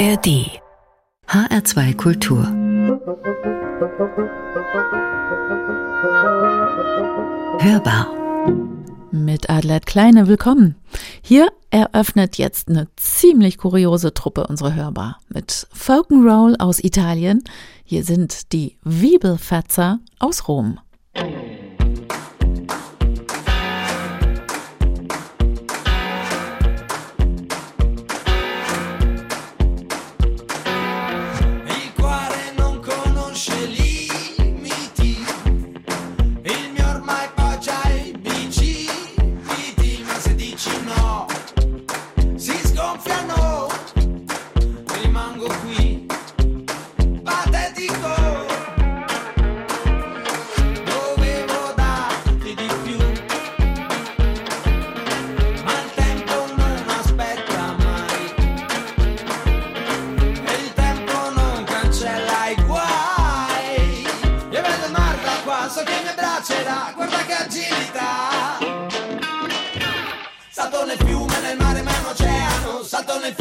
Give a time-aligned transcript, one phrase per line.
[0.00, 0.48] ARD
[1.28, 2.42] HR2 Kultur
[7.60, 8.06] Hörbar
[9.10, 10.76] mit Adelheid Kleine willkommen.
[11.20, 17.44] Hier eröffnet jetzt eine ziemlich kuriose Truppe unsere Hörbar mit Folkenroll aus Italien.
[17.84, 20.80] Hier sind die Wiebelfetzer aus Rom.
[73.02, 73.39] salto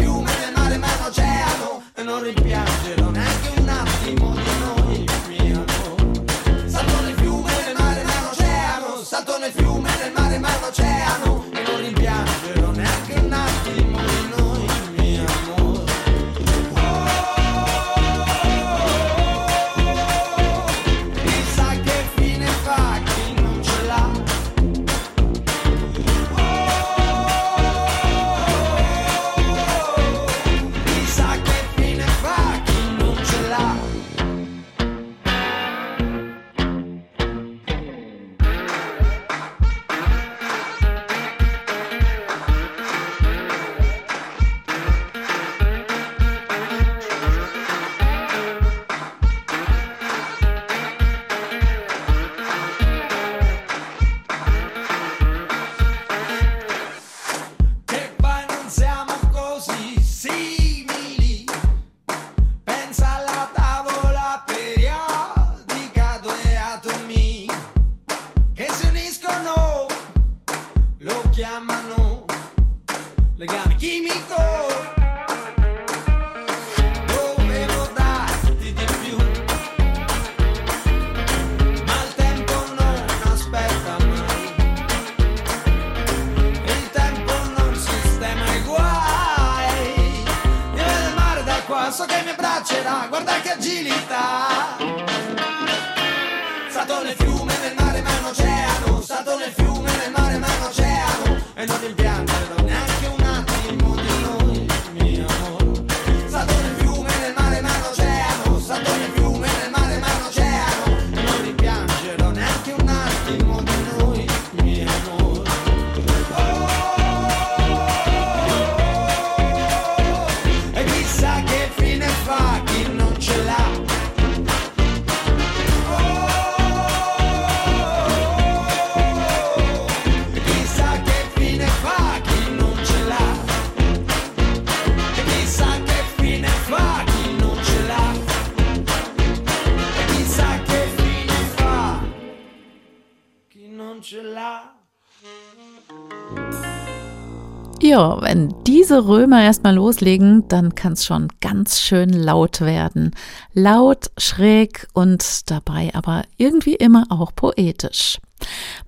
[147.90, 153.16] Ja, wenn diese Römer erstmal loslegen, dann kann es schon ganz schön laut werden.
[153.54, 158.20] Laut, schräg und dabei aber irgendwie immer auch poetisch.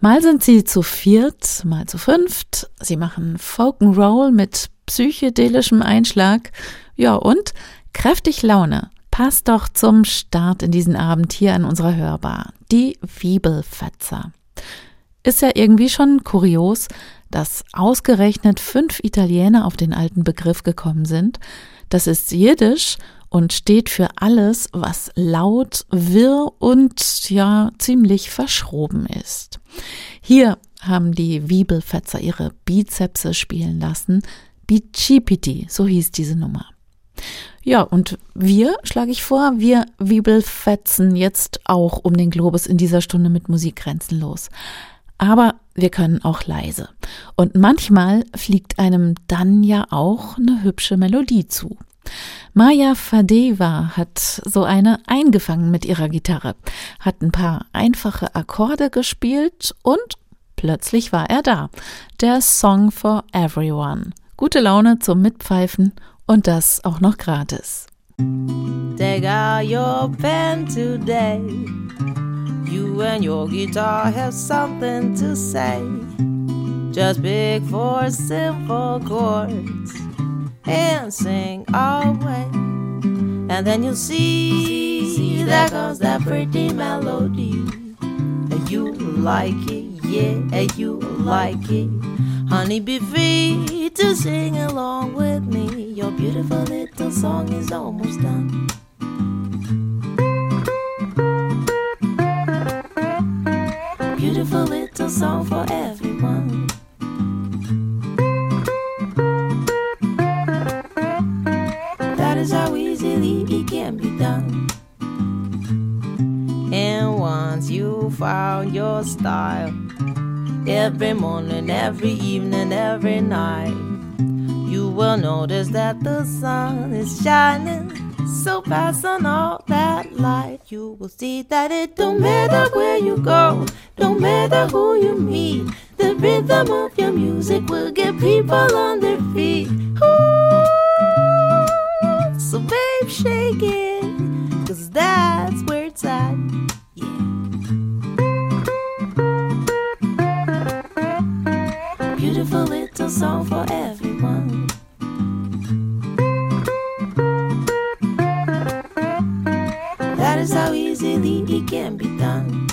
[0.01, 2.69] Mal sind sie zu viert, mal zu fünft.
[2.79, 6.51] Sie machen Folkenroll mit psychedelischem Einschlag.
[6.95, 7.55] Ja, und
[7.93, 8.91] kräftig Laune.
[9.09, 12.53] Passt doch zum Start in diesen Abend hier an unserer Hörbar.
[12.71, 14.31] Die Wiebelfetzer.
[15.23, 16.87] Ist ja irgendwie schon kurios,
[17.31, 21.39] dass ausgerechnet fünf Italiener auf den alten Begriff gekommen sind.
[21.89, 22.97] Das ist Jiddisch
[23.29, 29.59] und steht für alles, was laut, wirr und ja ziemlich verschroben ist.
[30.21, 34.21] Hier haben die Wiebelfetzer ihre Bizepse spielen lassen.
[34.67, 36.65] Bicipiti, so hieß diese Nummer.
[37.63, 43.01] Ja, und wir, schlage ich vor, wir Wiebelfetzen jetzt auch um den Globus in dieser
[43.01, 44.49] Stunde mit Musik grenzenlos
[45.21, 46.89] aber wir können auch leise.
[47.35, 51.77] Und manchmal fliegt einem dann ja auch eine hübsche Melodie zu.
[52.53, 56.55] Maya Fadeva hat so eine eingefangen mit ihrer Gitarre,
[56.99, 59.99] hat ein paar einfache Akkorde gespielt und
[60.55, 61.69] plötzlich war er da.
[62.19, 64.09] Der Song for Everyone.
[64.37, 65.93] Gute Laune zum Mitpfeifen
[66.25, 67.85] und das auch noch gratis.
[68.97, 71.39] Take out your pen today.
[72.71, 75.83] You and your guitar have something to say.
[76.93, 79.93] Just pick four simple chords
[80.63, 82.47] and sing away.
[83.51, 87.51] And then you'll see, see there comes that pretty melody.
[88.01, 91.89] And you like it, yeah, and you like it.
[92.47, 95.91] Honey, be free to sing along with me.
[95.91, 98.69] Your beautiful little song is almost done.
[104.51, 106.67] Beautiful little song for everyone.
[112.17, 114.67] That is how easily it can be done.
[116.73, 119.73] And once you found your style,
[120.67, 123.77] every morning, every evening, every night,
[124.67, 128.00] you will notice that the sun is shining
[128.43, 130.61] so fast on all that light.
[130.69, 133.67] You will see that it don't matter where you go,
[133.97, 135.71] don't matter who you meet.
[135.97, 139.67] The rhythm of your music will get people on their feet.
[139.69, 139.99] Ooh,
[142.39, 146.35] so babe, shake it, cause that's where it's at.
[146.95, 147.05] Yeah.
[152.17, 154.20] Beautiful little song for everyone.
[160.41, 162.67] Is how easily it can be done.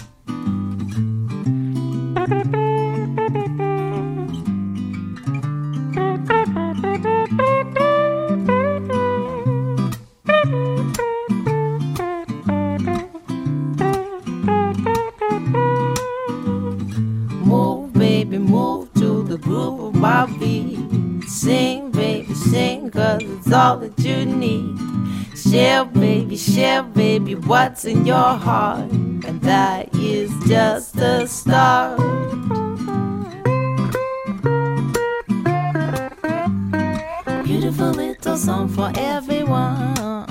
[17.45, 20.27] Move, baby, move to the groove of my.
[21.27, 24.78] Sing, baby, sing, cause it's all that you need.
[25.59, 28.93] Share, baby, share, baby, what's in your heart.
[28.93, 31.99] And that is just the start.
[37.45, 40.28] Beautiful little song for everyone.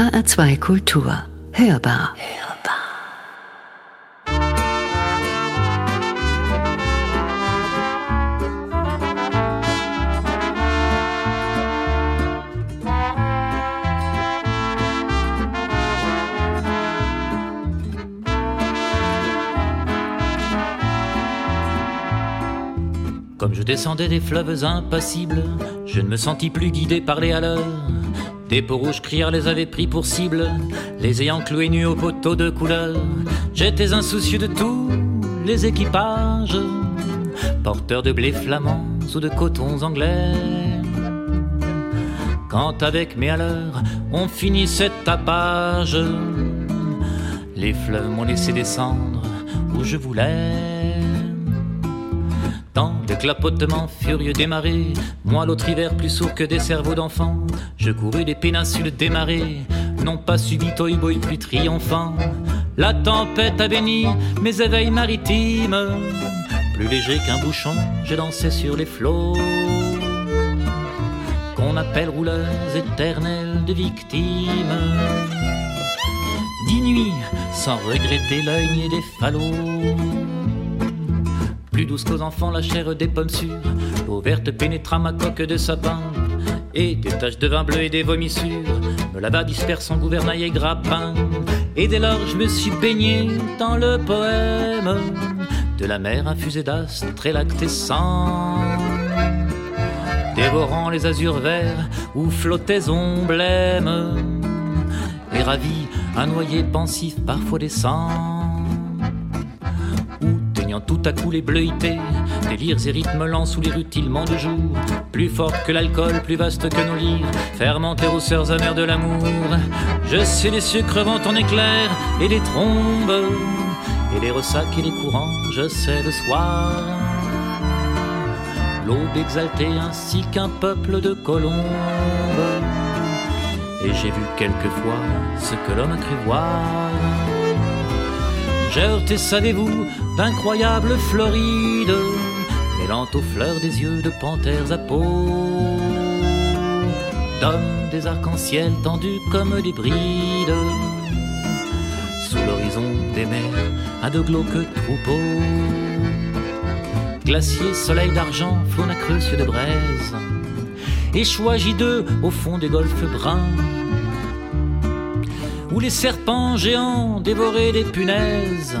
[0.00, 1.12] HR2 Kultur.
[1.52, 2.16] Hörbar.
[23.36, 25.44] Comme je descendais des fleuves impassibles,
[25.84, 27.58] je ne me sentis plus guidé par les haleurs.
[28.50, 30.50] Des peaux rouges crières les avaient pris pour cible,
[30.98, 32.96] les ayant cloués nus au poteau de couleur.
[33.54, 34.88] J'étais insoucieux de tous
[35.46, 36.58] les équipages,
[37.62, 40.34] porteurs de blé flamands ou de cotons anglais.
[42.48, 45.96] Quand avec mes haleurs, on finissait tapage,
[47.54, 49.22] les fleuves m'ont laissé descendre
[49.78, 50.50] où je voulais.
[53.20, 54.94] Clapotement furieux des marées,
[55.26, 57.46] moi l'autre hiver plus sourd que des cerveaux d'enfants,
[57.76, 59.58] je courus des péninsules démarrées,
[60.02, 62.14] non pas subi toy boy plus triomphant.
[62.78, 64.06] La tempête a béni
[64.40, 65.76] mes éveils maritimes,
[66.74, 67.74] plus léger qu'un bouchon,
[68.04, 69.36] je dansais sur les flots.
[71.56, 74.78] Qu'on appelle rouleurs éternelles de victimes.
[76.68, 77.12] Dix nuits
[77.52, 80.39] sans regretter l'œil des falots
[81.80, 83.56] plus douce qu'aux enfants la chair des pommes sûres.
[84.06, 85.98] L'eau verte pénétra ma coque de sapin,
[86.74, 88.80] et des taches de vin bleu et des vomissures
[89.14, 91.14] me lava dispersant gouvernail et grappin.
[91.76, 94.94] Et dès lors je me suis baigné dans le poème
[95.78, 98.58] de la mer infusée d'astres et lactescents.
[100.36, 104.18] Dévorant les azurs verts où flottaient omblèmes,
[105.32, 108.39] et ravi un noyer pensif parfois descend
[110.78, 111.98] tout à coup les bleuités,
[112.48, 114.60] délires et rythmes lents sous les rutilements de jour,
[115.10, 119.26] plus fort que l'alcool, plus vaste que nos lyres, fermentés aux sœurs amères de l'amour.
[120.04, 123.24] Je sais les sucres vont en éclairs et les trombes,
[124.16, 126.72] et les ressacs et les courants, je sais le soir.
[128.86, 131.54] L'aube exaltée ainsi qu'un peuple de colombes.
[133.84, 135.00] Et j'ai vu quelquefois
[135.38, 137.29] ce que l'homme a cru voir.
[138.76, 141.94] Heurté, savez-vous, d'incroyables Florides,
[142.78, 145.02] mêlant aux fleurs des yeux de panthères à peau,
[147.40, 150.54] d'hommes des arcs-en-ciel tendus comme des brides,
[152.28, 153.42] sous l'horizon des mers,
[154.02, 155.42] à de glauques troupeaux.
[157.26, 160.14] Glacier, soleil d'argent, faune à de braise,
[161.12, 163.79] et choisis d'eux au fond des golfes bruns
[165.72, 168.76] où les serpents géants dévoraient des punaises.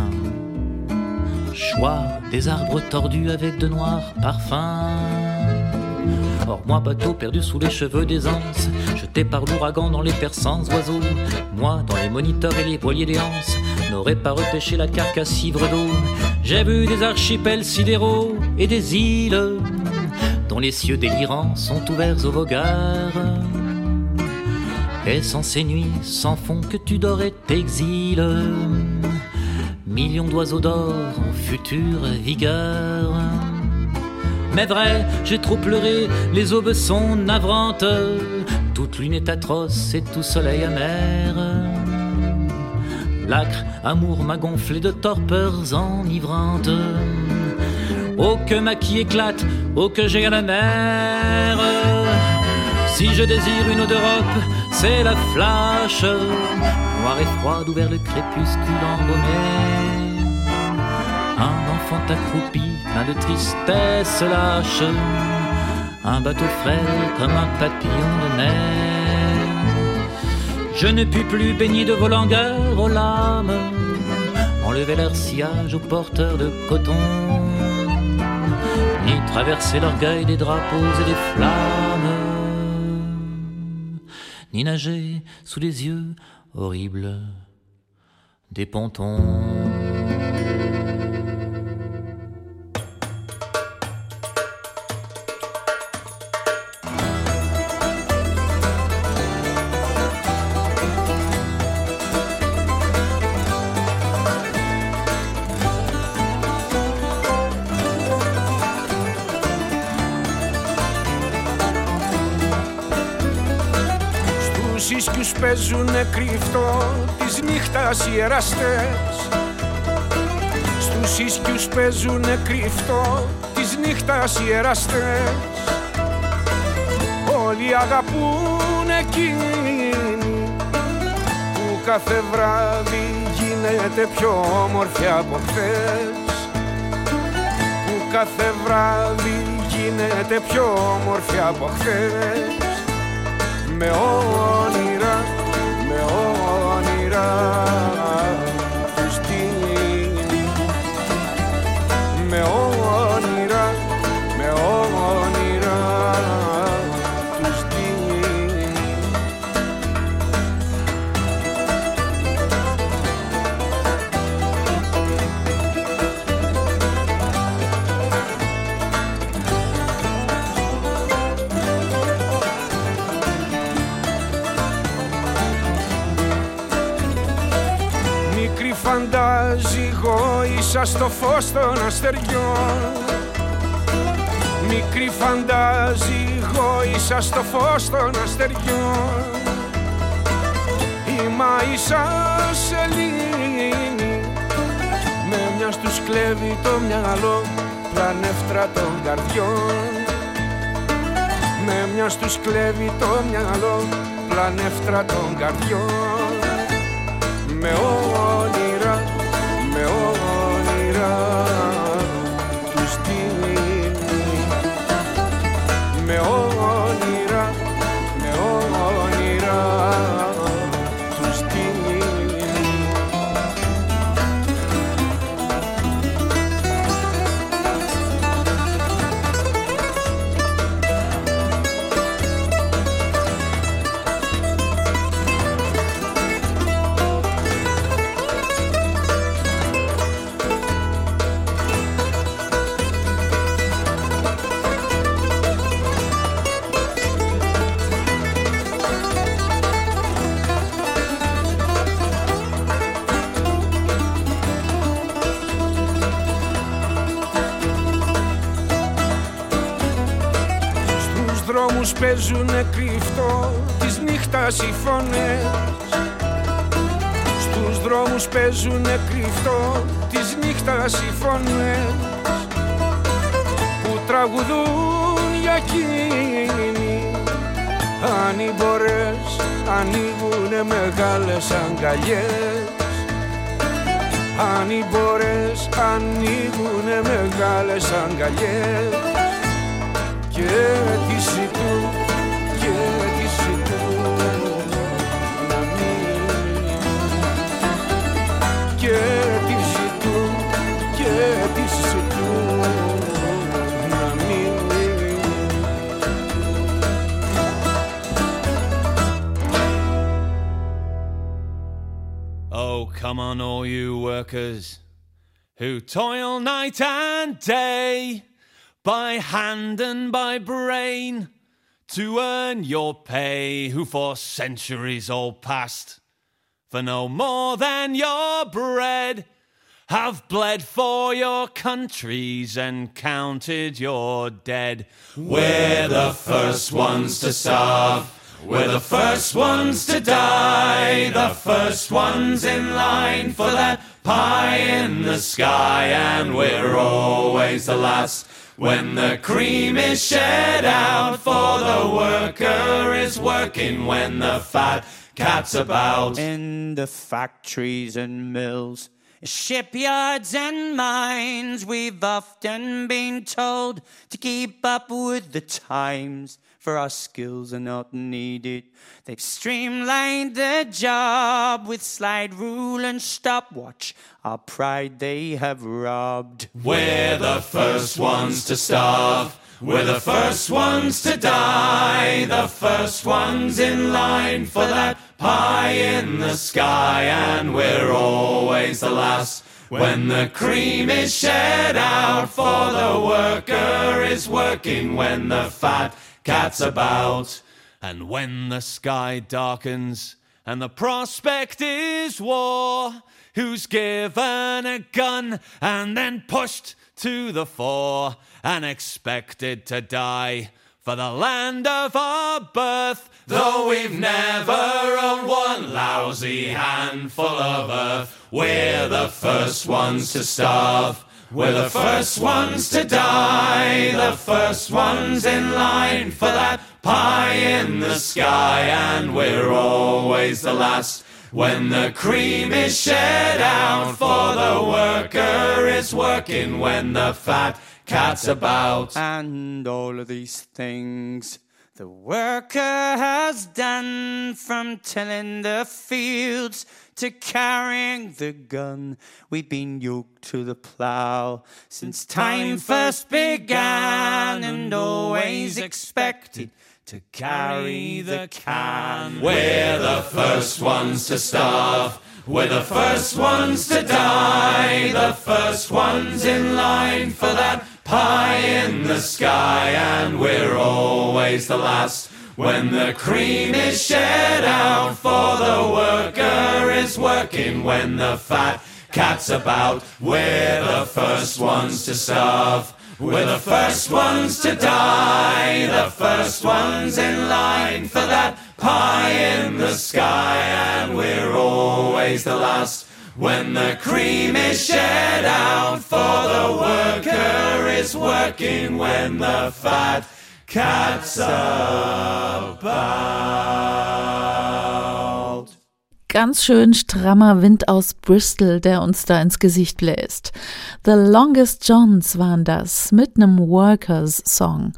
[1.54, 4.96] Choix des arbres tordus avec de noirs parfums.
[6.48, 10.64] Or moi bateau perdu sous les cheveux des anses, jeté par l'ouragan dans les persans
[10.64, 11.00] oiseaux,
[11.56, 13.56] moi dans les moniteurs et les voiliers des anses,
[13.90, 15.86] n'aurais pas repêché la carcasse ivre d'eau.
[16.42, 19.58] J'ai vu des archipels sidéraux et des îles
[20.48, 23.12] dont les cieux délirants sont ouverts aux vogueurs.
[25.12, 28.24] Et sans ces nuits sans fond que tu dors et t'exiles.
[29.84, 33.12] Millions d'oiseaux d'or en future vigueur.
[34.54, 37.84] Mais vrai, j'ai trop pleuré, les aubes sont navrantes.
[38.72, 41.34] Toute lune est atroce et tout soleil amer.
[43.26, 46.70] L'acre amour m'a gonflé de torpeurs enivrantes.
[48.16, 49.44] Oh que ma qui éclate,
[49.74, 51.58] oh que j'ai à la mer.
[52.94, 58.84] Si je désire une eau d'Europe c'est la flash, noire et froide ouvert le crépuscule
[58.94, 59.40] embaumé.
[61.38, 64.82] Un enfant accroupi, plein de tristesse lâche,
[66.04, 66.78] un bateau frêle
[67.18, 68.70] comme un papillon de neige.
[70.74, 73.52] Je ne puis plus baigner de vos langueurs aux lames,
[74.64, 76.96] enlever leur sillage aux porteurs de coton,
[79.04, 82.09] ni traverser l'orgueil des drapeaux et des flammes
[84.52, 86.14] ni nager sous les yeux
[86.54, 87.20] horribles
[88.50, 89.89] des pontons.
[115.60, 116.82] Παίζουνε κρυφτό
[117.18, 119.28] της νύχτας οι εραστές.
[120.80, 125.32] Στους ίσκιους παίζουνε κρυφτό της νύχτας οι εραστές.
[127.46, 129.90] Όλοι αγαπούν εκείνη
[131.84, 136.34] κάθε βράδυ γίνεται πιο όμορφη από χθες.
[137.86, 140.64] Που κάθε βράδυ γίνεται πιο
[141.02, 142.60] όμορφη από χθες.
[143.78, 144.89] Με όνειρα,
[145.90, 147.26] me oira
[180.80, 182.92] γόησα στο φως των αστεριών.
[184.68, 189.24] Μικρή φαντάζει γόησα στο φως των αστεριών.
[191.06, 192.02] Η μάησα
[192.68, 193.72] σελήνη
[195.28, 197.42] Με μιας στους κλέβει το μυαλό
[197.94, 199.90] πλανεύτρα των καρδιών.
[201.66, 203.84] Με μιας στους κλέβει το μυαλό
[204.28, 206.32] πλανεύτρα των καρδιών.
[207.60, 207.72] Με
[208.38, 208.79] όνειρα,
[262.20, 265.46] δρόμους παίζουνε κρυφτό της νύχτας οι φωνές.
[267.40, 271.94] Στους δρόμους παίζουνε κρυφτό της νύχτας οι φωνές.
[273.82, 277.12] Που τραγουδούν για εκείνη.
[278.26, 279.20] Αν οι μπορές
[279.78, 282.68] ανοίγουνε μεγάλες αγκαλιές.
[284.56, 289.10] Αν οι μπορές ανοίγουνε μεγάλες αγκαλιές.
[290.30, 291.39] Και τις
[313.00, 314.78] come on, all you workers
[315.56, 318.22] who toil night and day
[318.84, 321.30] by hand and by brain
[321.88, 326.00] to earn your pay, who for centuries all past,
[326.68, 329.24] for no more than your bread,
[329.88, 334.86] have bled for your countries and counted your dead.
[335.16, 338.19] We're the first ones to starve.
[338.44, 345.02] We're the first ones to die, the first ones in line for that pie in
[345.02, 348.26] the sky, and we're always the last
[348.56, 351.18] when the cream is shed out.
[351.18, 356.18] For the worker is working when the fat cat's about.
[356.18, 358.88] in the factories and mills,
[359.22, 361.64] shipyards and mines.
[361.66, 367.94] We've often been told to keep up with the times, for our skills are not
[367.94, 368.64] needed.
[369.06, 373.94] They've streamlined the job with slide rule and stopwatch.
[374.26, 376.48] Our pride they have robbed.
[376.62, 379.38] We're the first ones to starve.
[379.62, 382.26] We're the first ones to die.
[382.26, 387.04] The first ones in line for that pie in the sky.
[387.04, 392.28] And we're always the last when the cream is shed out.
[392.28, 395.94] For the worker is working when the fat
[396.30, 397.42] cat's about.
[397.82, 400.14] And when the sky darkens
[400.46, 403.02] and the prospect is war,
[403.34, 410.94] who's given a gun and then pushed to the fore and expected to die for
[410.94, 418.28] the land of our birth, though we've never owned one lousy handful of earth.
[418.30, 421.04] We're the first ones to starve.
[421.32, 427.78] We're the first ones to die, the first ones in line for that pie in
[427.78, 433.96] the sky, and we're always the last when the cream is shed out.
[433.96, 438.96] For the worker is working when the fat cat's about.
[438.96, 441.38] And all of these things
[441.80, 448.98] the worker has done from tilling the fields to carrying the gun.
[449.30, 456.50] We've been yoked to the plough since time first began and always expected
[456.84, 459.22] to carry the can.
[459.22, 461.98] We're the first ones to starve.
[462.26, 464.92] We're the first ones to die.
[464.92, 469.70] The first ones in line for that pie in the sky.
[469.70, 474.94] And we're always the last when the cream is shed out.
[474.94, 479.82] For the worker is working when the fat cat's about.
[480.00, 482.72] We're the first ones to starve.
[483.00, 489.56] We're the first ones to die, the first ones in line for that pie in
[489.56, 495.80] the sky, and we're always the last when the cream is shed out.
[495.80, 500.04] For the worker is working when the fat
[500.46, 502.60] cat's about.
[506.10, 510.32] ganz schön strammer Wind aus Bristol, der uns da ins Gesicht bläst.
[510.84, 514.72] The Longest Johns waren das mit einem Workers Song,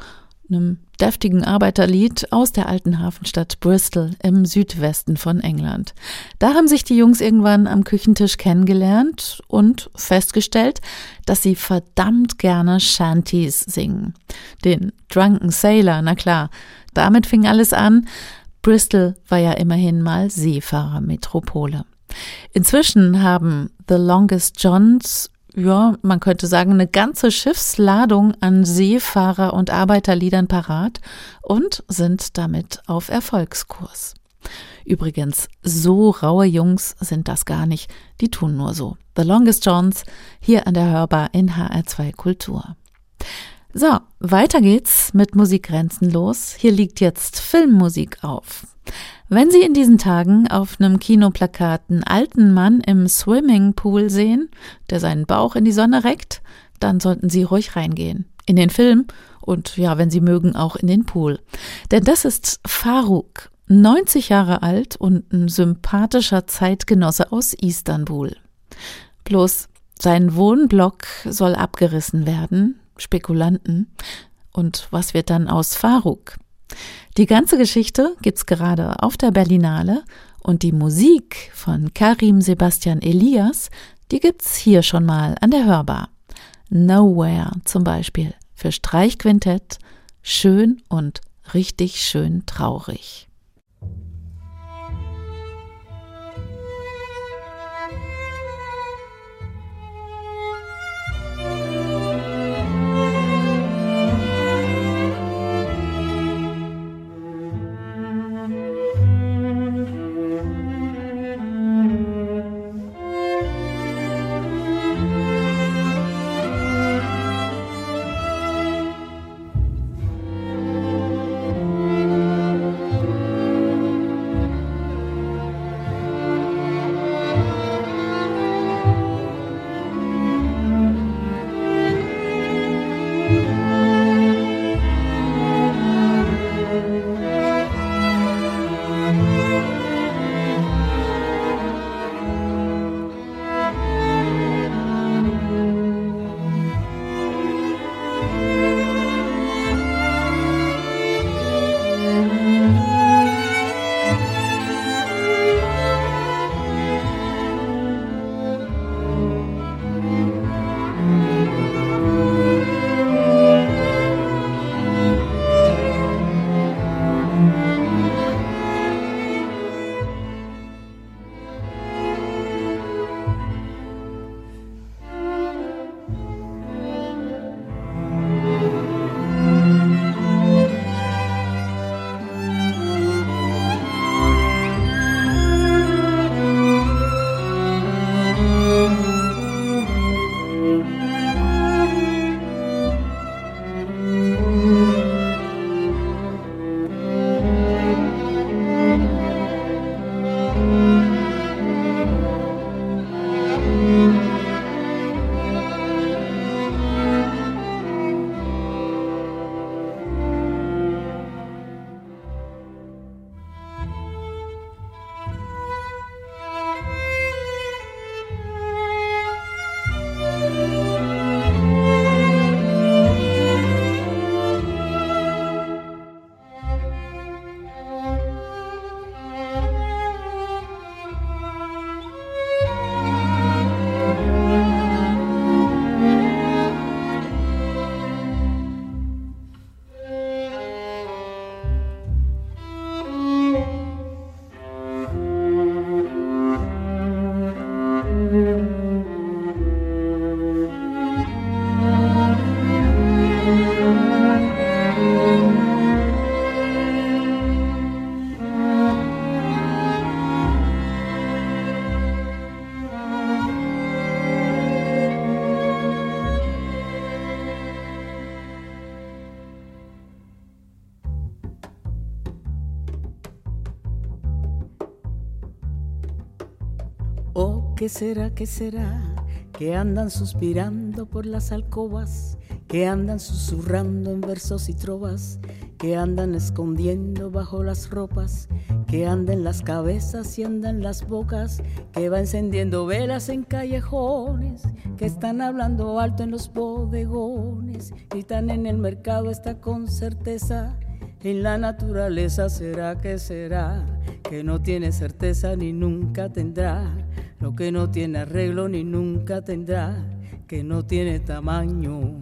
[0.52, 5.94] einem deftigen Arbeiterlied aus der alten Hafenstadt Bristol im Südwesten von England.
[6.38, 10.80] Da haben sich die Jungs irgendwann am Küchentisch kennengelernt und festgestellt,
[11.26, 14.14] dass sie verdammt gerne Shanties singen.
[14.64, 16.50] Den Drunken Sailor, na klar.
[16.94, 18.06] Damit fing alles an.
[18.60, 21.84] Bristol war ja immerhin mal Seefahrermetropole.
[22.52, 29.70] Inzwischen haben The Longest Johns ja, man könnte sagen, eine ganze Schiffsladung an Seefahrer- und
[29.70, 31.00] Arbeiterliedern parat
[31.42, 34.14] und sind damit auf Erfolgskurs.
[34.84, 38.96] Übrigens, so raue Jungs sind das gar nicht, die tun nur so.
[39.16, 40.04] The Longest Johns
[40.40, 42.76] hier an der Hörbar in HR2 Kultur.
[43.74, 46.52] So, weiter geht's mit Musik grenzenlos.
[46.52, 48.66] Hier liegt jetzt Filmmusik auf.
[49.30, 54.50] Wenn Sie in diesen Tagen auf einem Kinoplakat einen alten Mann im Swimmingpool sehen,
[54.90, 56.42] der seinen Bauch in die Sonne reckt,
[56.80, 58.26] dann sollten Sie ruhig reingehen.
[58.44, 59.06] In den Film
[59.40, 61.40] und ja, wenn Sie mögen, auch in den Pool.
[61.90, 68.36] Denn das ist Faruk, 90 Jahre alt und ein sympathischer Zeitgenosse aus Istanbul.
[69.24, 73.92] Bloß sein Wohnblock soll abgerissen werden, Spekulanten.
[74.52, 76.38] Und was wird dann aus Faruk?
[77.16, 80.04] Die ganze Geschichte gibt's gerade auf der Berlinale
[80.40, 83.70] und die Musik von Karim Sebastian Elias,
[84.10, 86.08] die gibt's hier schon mal an der Hörbar.
[86.68, 89.78] Nowhere zum Beispiel für Streichquintett,
[90.22, 91.20] schön und
[91.54, 93.28] richtig schön traurig.
[277.82, 279.02] ¿Qué será, qué será?
[279.58, 285.40] Que andan suspirando por las alcobas, que andan susurrando en versos y trovas,
[285.78, 288.48] que andan escondiendo bajo las ropas,
[288.86, 294.62] que andan las cabezas y andan las bocas, que va encendiendo velas en callejones,
[294.96, 300.78] que están hablando alto en los bodegones, están en el mercado está con certeza.
[301.24, 303.84] En la naturaleza será que será,
[304.22, 306.96] que no tiene certeza ni nunca tendrá
[307.42, 309.96] lo que no tiene arreglo ni nunca tendrá,
[310.46, 312.20] que no tiene tamaño.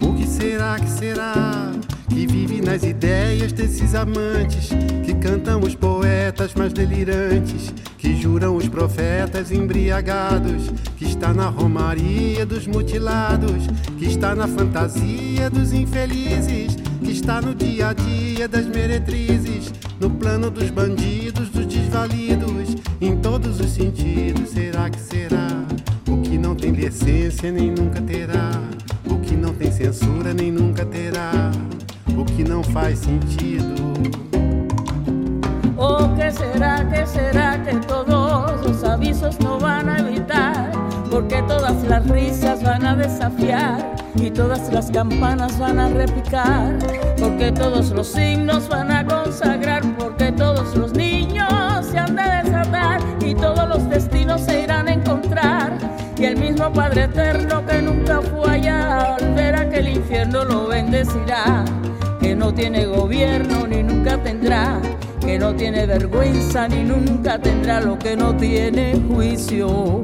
[0.00, 1.70] O que será que será
[2.08, 4.70] que vive nas ideias desses amantes
[5.04, 12.44] que cantam os poetas mais delirantes, que juram os profetas embriagados, que está na romaria
[12.44, 13.68] dos mutilados,
[14.00, 16.74] que está na fantasia dos infelizes,
[17.04, 22.59] que está no dia a dia das meretrizes, no plano dos bandidos, dos desvalidos
[23.00, 24.50] em todos os sentidos.
[24.50, 25.48] Será que será?
[26.08, 28.50] O que não tem decência nem nunca terá.
[29.06, 31.50] O que não tem censura nem nunca terá.
[32.16, 33.74] O que não faz sentido.
[35.76, 40.70] Oh, que será, que será que todos os avisos não vão evitar?
[41.10, 46.78] Porque todas as risas vão a desafiar y todas las campanas van a repicar,
[47.18, 49.82] porque todos los signos van a consagrar,
[53.40, 55.72] todos los destinos se irán a encontrar.
[56.18, 60.44] Y el mismo Padre Eterno que nunca fue allá, al ver a que el infierno
[60.44, 61.64] lo bendecirá,
[62.20, 64.80] que no tiene gobierno ni nunca tendrá,
[65.20, 70.02] que no tiene vergüenza ni nunca tendrá lo que no tiene juicio.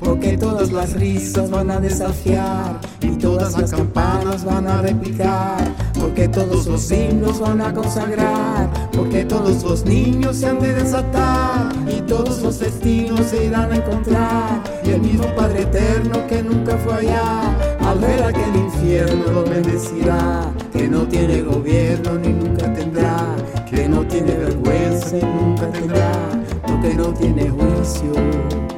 [0.00, 5.56] Porque todas las risas van a desafiar y todas las campanas van a replicar,
[5.98, 11.72] porque todos los himnos van a consagrar, porque todos los niños se han de desatar
[11.88, 16.76] y todos los destinos se irán a encontrar y el mismo Padre Eterno que nunca
[16.76, 23.36] fue allá, al ver aquel infierno lo bendecirá, que no tiene gobierno ni nunca tendrá,
[23.70, 26.12] que no tiene vergüenza y nunca tendrá
[26.80, 28.77] que no tiene juicio.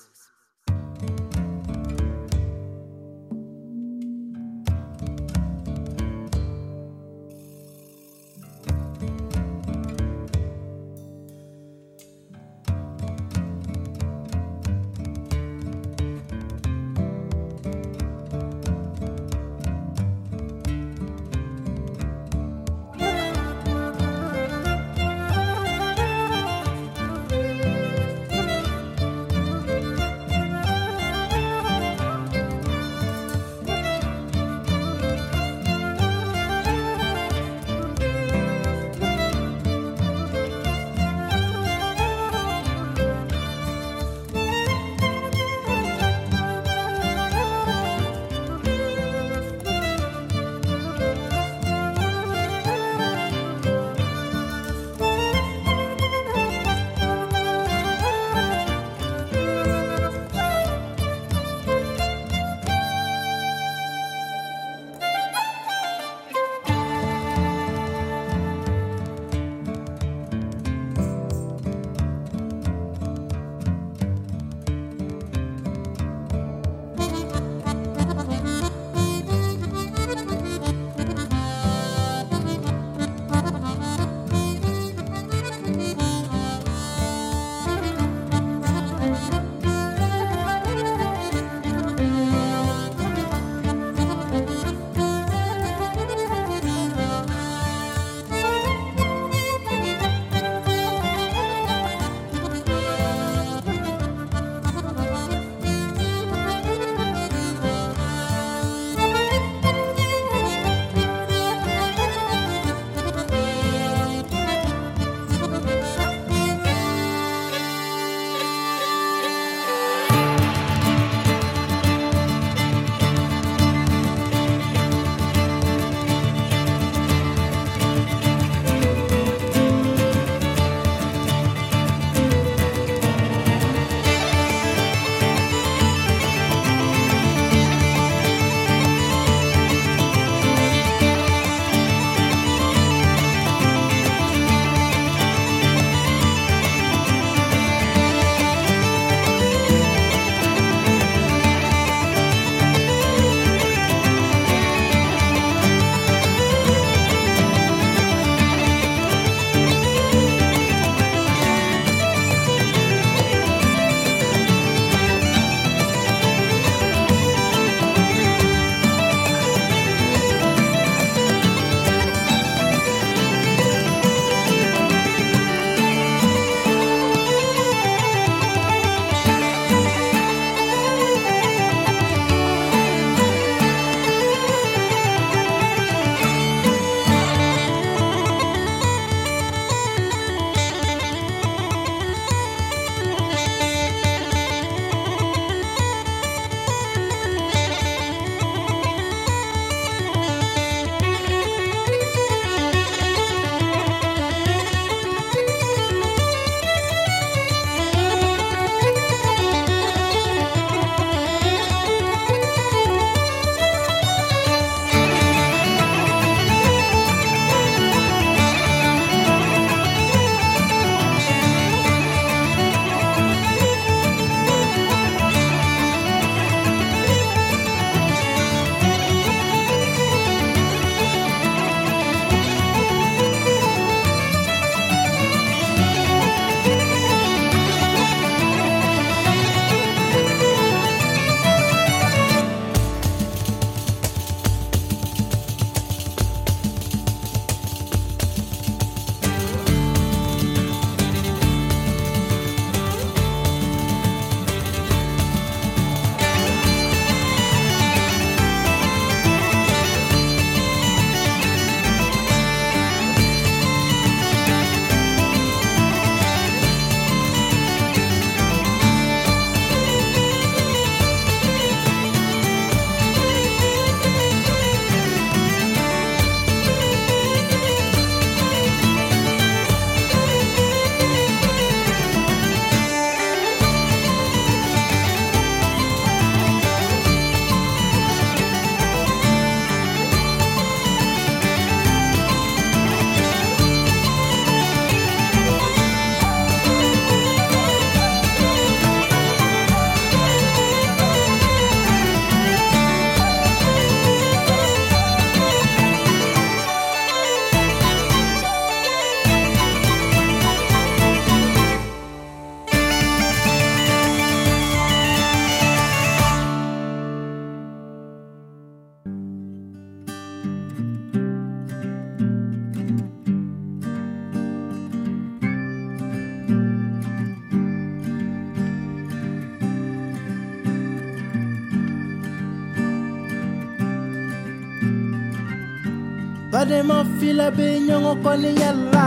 [336.61, 339.05] Badema fila be ɲɔgɔn kɔni yala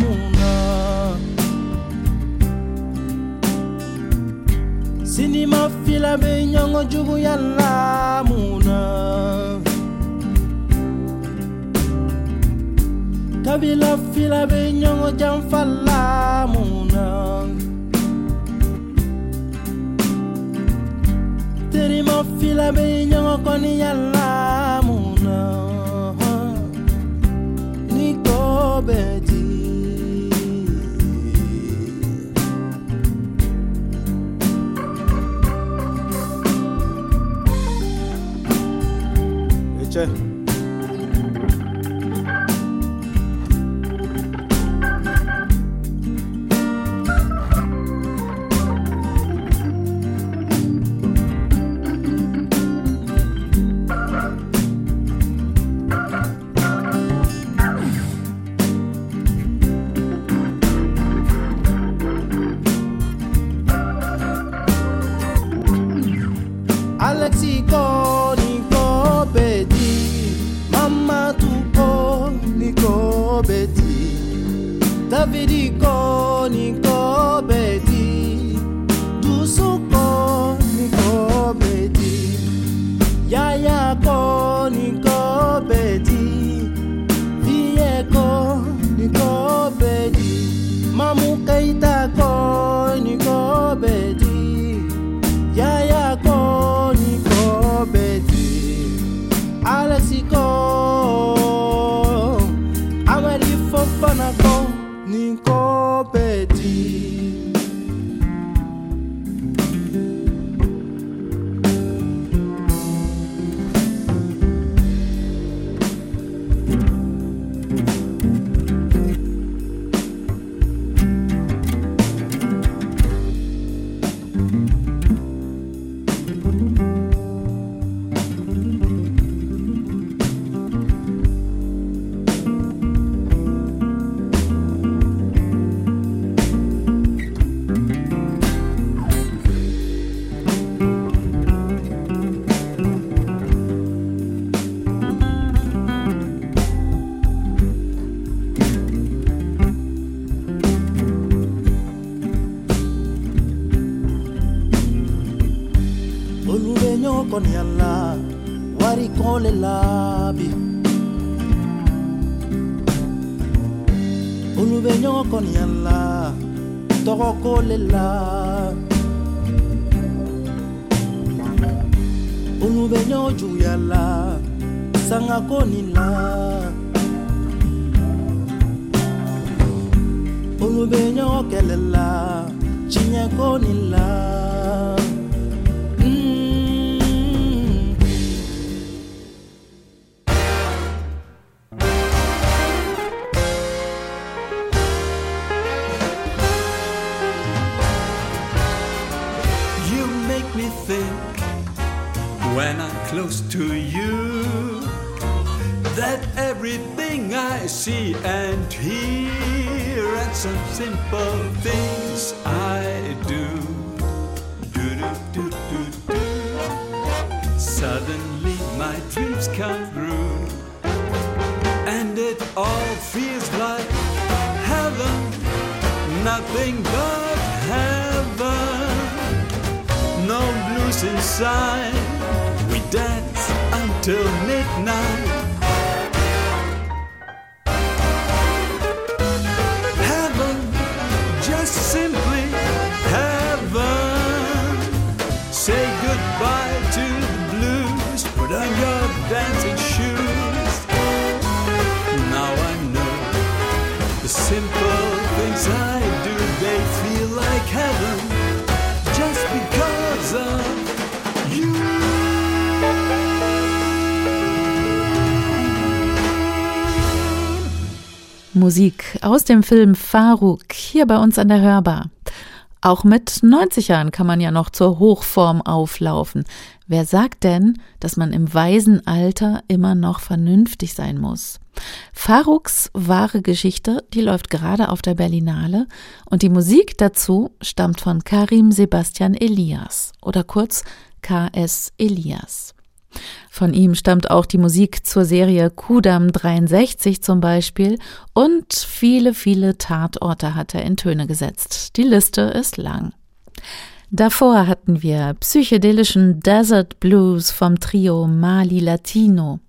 [0.00, 0.50] mun na
[5.12, 7.72] sinima fila be ɲɔgɔn juguya la
[8.28, 8.78] mun na
[13.44, 16.02] kabila fila be ɲɔgɔn janfa la
[16.52, 17.04] mun na
[21.72, 24.19] terima fila be ɲɔgɔn kɔniya la
[167.42, 168.06] kolela.
[172.64, 174.36] Olubenya ojuyala
[175.08, 176.06] sanga konina
[180.60, 182.06] olubenya okelela
[182.88, 184.39] cinye konila.
[203.30, 204.80] To you
[205.94, 213.46] that everything I see and hear and some simple things I do.
[214.72, 216.20] Do do do do do.
[217.56, 220.48] Suddenly my dreams come true,
[221.86, 223.90] and it all feels like
[224.72, 225.16] heaven.
[226.24, 227.38] Nothing but
[227.70, 228.66] heaven.
[230.26, 232.19] No blues inside.
[234.10, 235.28] Until midnight.
[240.10, 240.56] Heaven,
[241.40, 242.44] just simply
[243.14, 244.74] heaven.
[245.52, 248.24] Say goodbye to the blues.
[248.34, 250.74] Put on your dancing shoes.
[252.34, 253.16] Now I know
[254.22, 255.06] the simple
[255.36, 258.09] things I do, they feel like heaven
[268.60, 272.10] Musik aus dem Film Faruk hier bei uns an der Hörbar.
[272.82, 276.44] Auch mit 90 Jahren kann man ja noch zur Hochform auflaufen.
[276.86, 281.58] Wer sagt denn, dass man im weisen Alter immer noch vernünftig sein muss?
[282.12, 285.86] Faruks wahre Geschichte, die läuft gerade auf der Berlinale
[286.26, 290.84] und die Musik dazu stammt von Karim Sebastian Elias oder kurz
[291.22, 292.74] KS Elias.
[293.50, 297.98] Von ihm stammt auch die Musik zur Serie Kudam 63 zum Beispiel
[298.32, 301.96] und viele, viele Tatorte hat er in Töne gesetzt.
[301.96, 303.12] Die Liste ist lang.
[304.10, 309.60] Davor hatten wir psychedelischen Desert Blues vom Trio Mali Latino.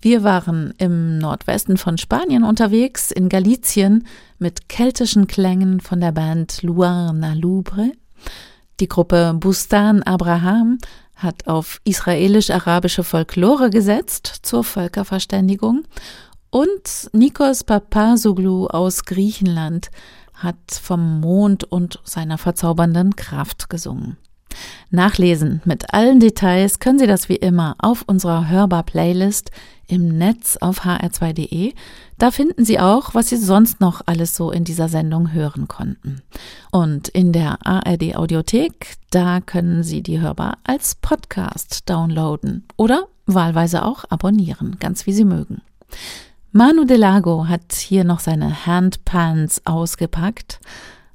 [0.00, 4.06] Wir waren im Nordwesten von Spanien unterwegs, in Galicien,
[4.38, 7.92] mit keltischen Klängen von der Band Luarna Lubre.
[8.80, 10.78] Die Gruppe Bustan Abraham
[11.22, 15.84] hat auf israelisch-arabische Folklore gesetzt zur Völkerverständigung
[16.50, 19.90] und Nikos Papazoglu aus Griechenland
[20.34, 24.18] hat vom Mond und seiner verzaubernden Kraft gesungen.
[24.90, 29.50] Nachlesen mit allen Details können Sie das wie immer auf unserer Hörbar-Playlist
[29.86, 31.72] im Netz auf hr2.de.
[32.22, 36.22] Da finden Sie auch, was Sie sonst noch alles so in dieser Sendung hören konnten.
[36.70, 43.84] Und in der ARD Audiothek, da können Sie die Hörbar als Podcast downloaden oder wahlweise
[43.84, 45.62] auch abonnieren, ganz wie Sie mögen.
[46.52, 50.60] Manu Delago hat hier noch seine Handpans ausgepackt.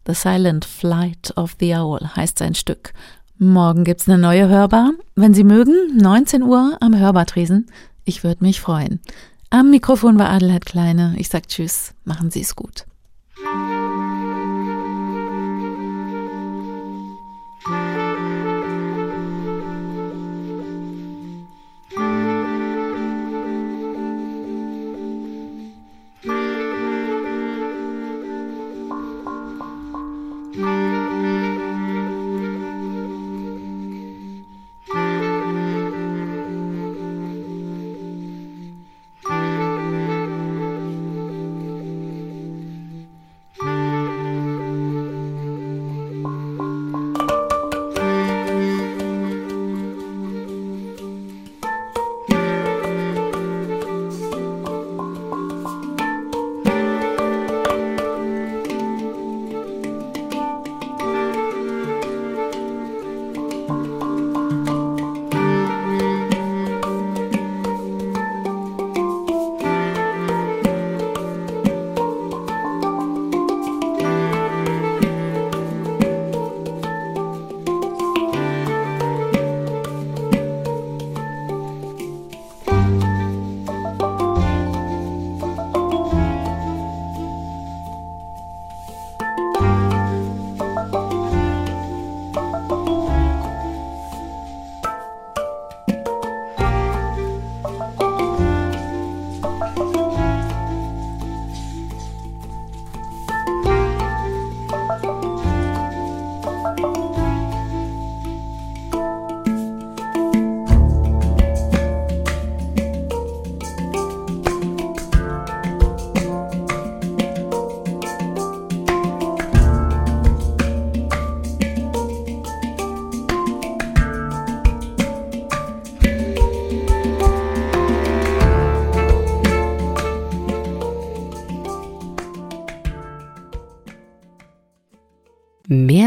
[0.08, 2.92] The Silent Flight of the Owl heißt sein Stück.
[3.38, 4.92] Morgen gibt's eine neue Hörbar.
[5.16, 7.68] Wenn Sie mögen, 19 Uhr am Hörbartresen.
[8.04, 9.00] Ich würde mich freuen.
[9.50, 11.16] Am Mikrofon war Adelheid Kleine.
[11.18, 11.94] Ich sag Tschüss.
[12.04, 12.86] Machen Sie es gut.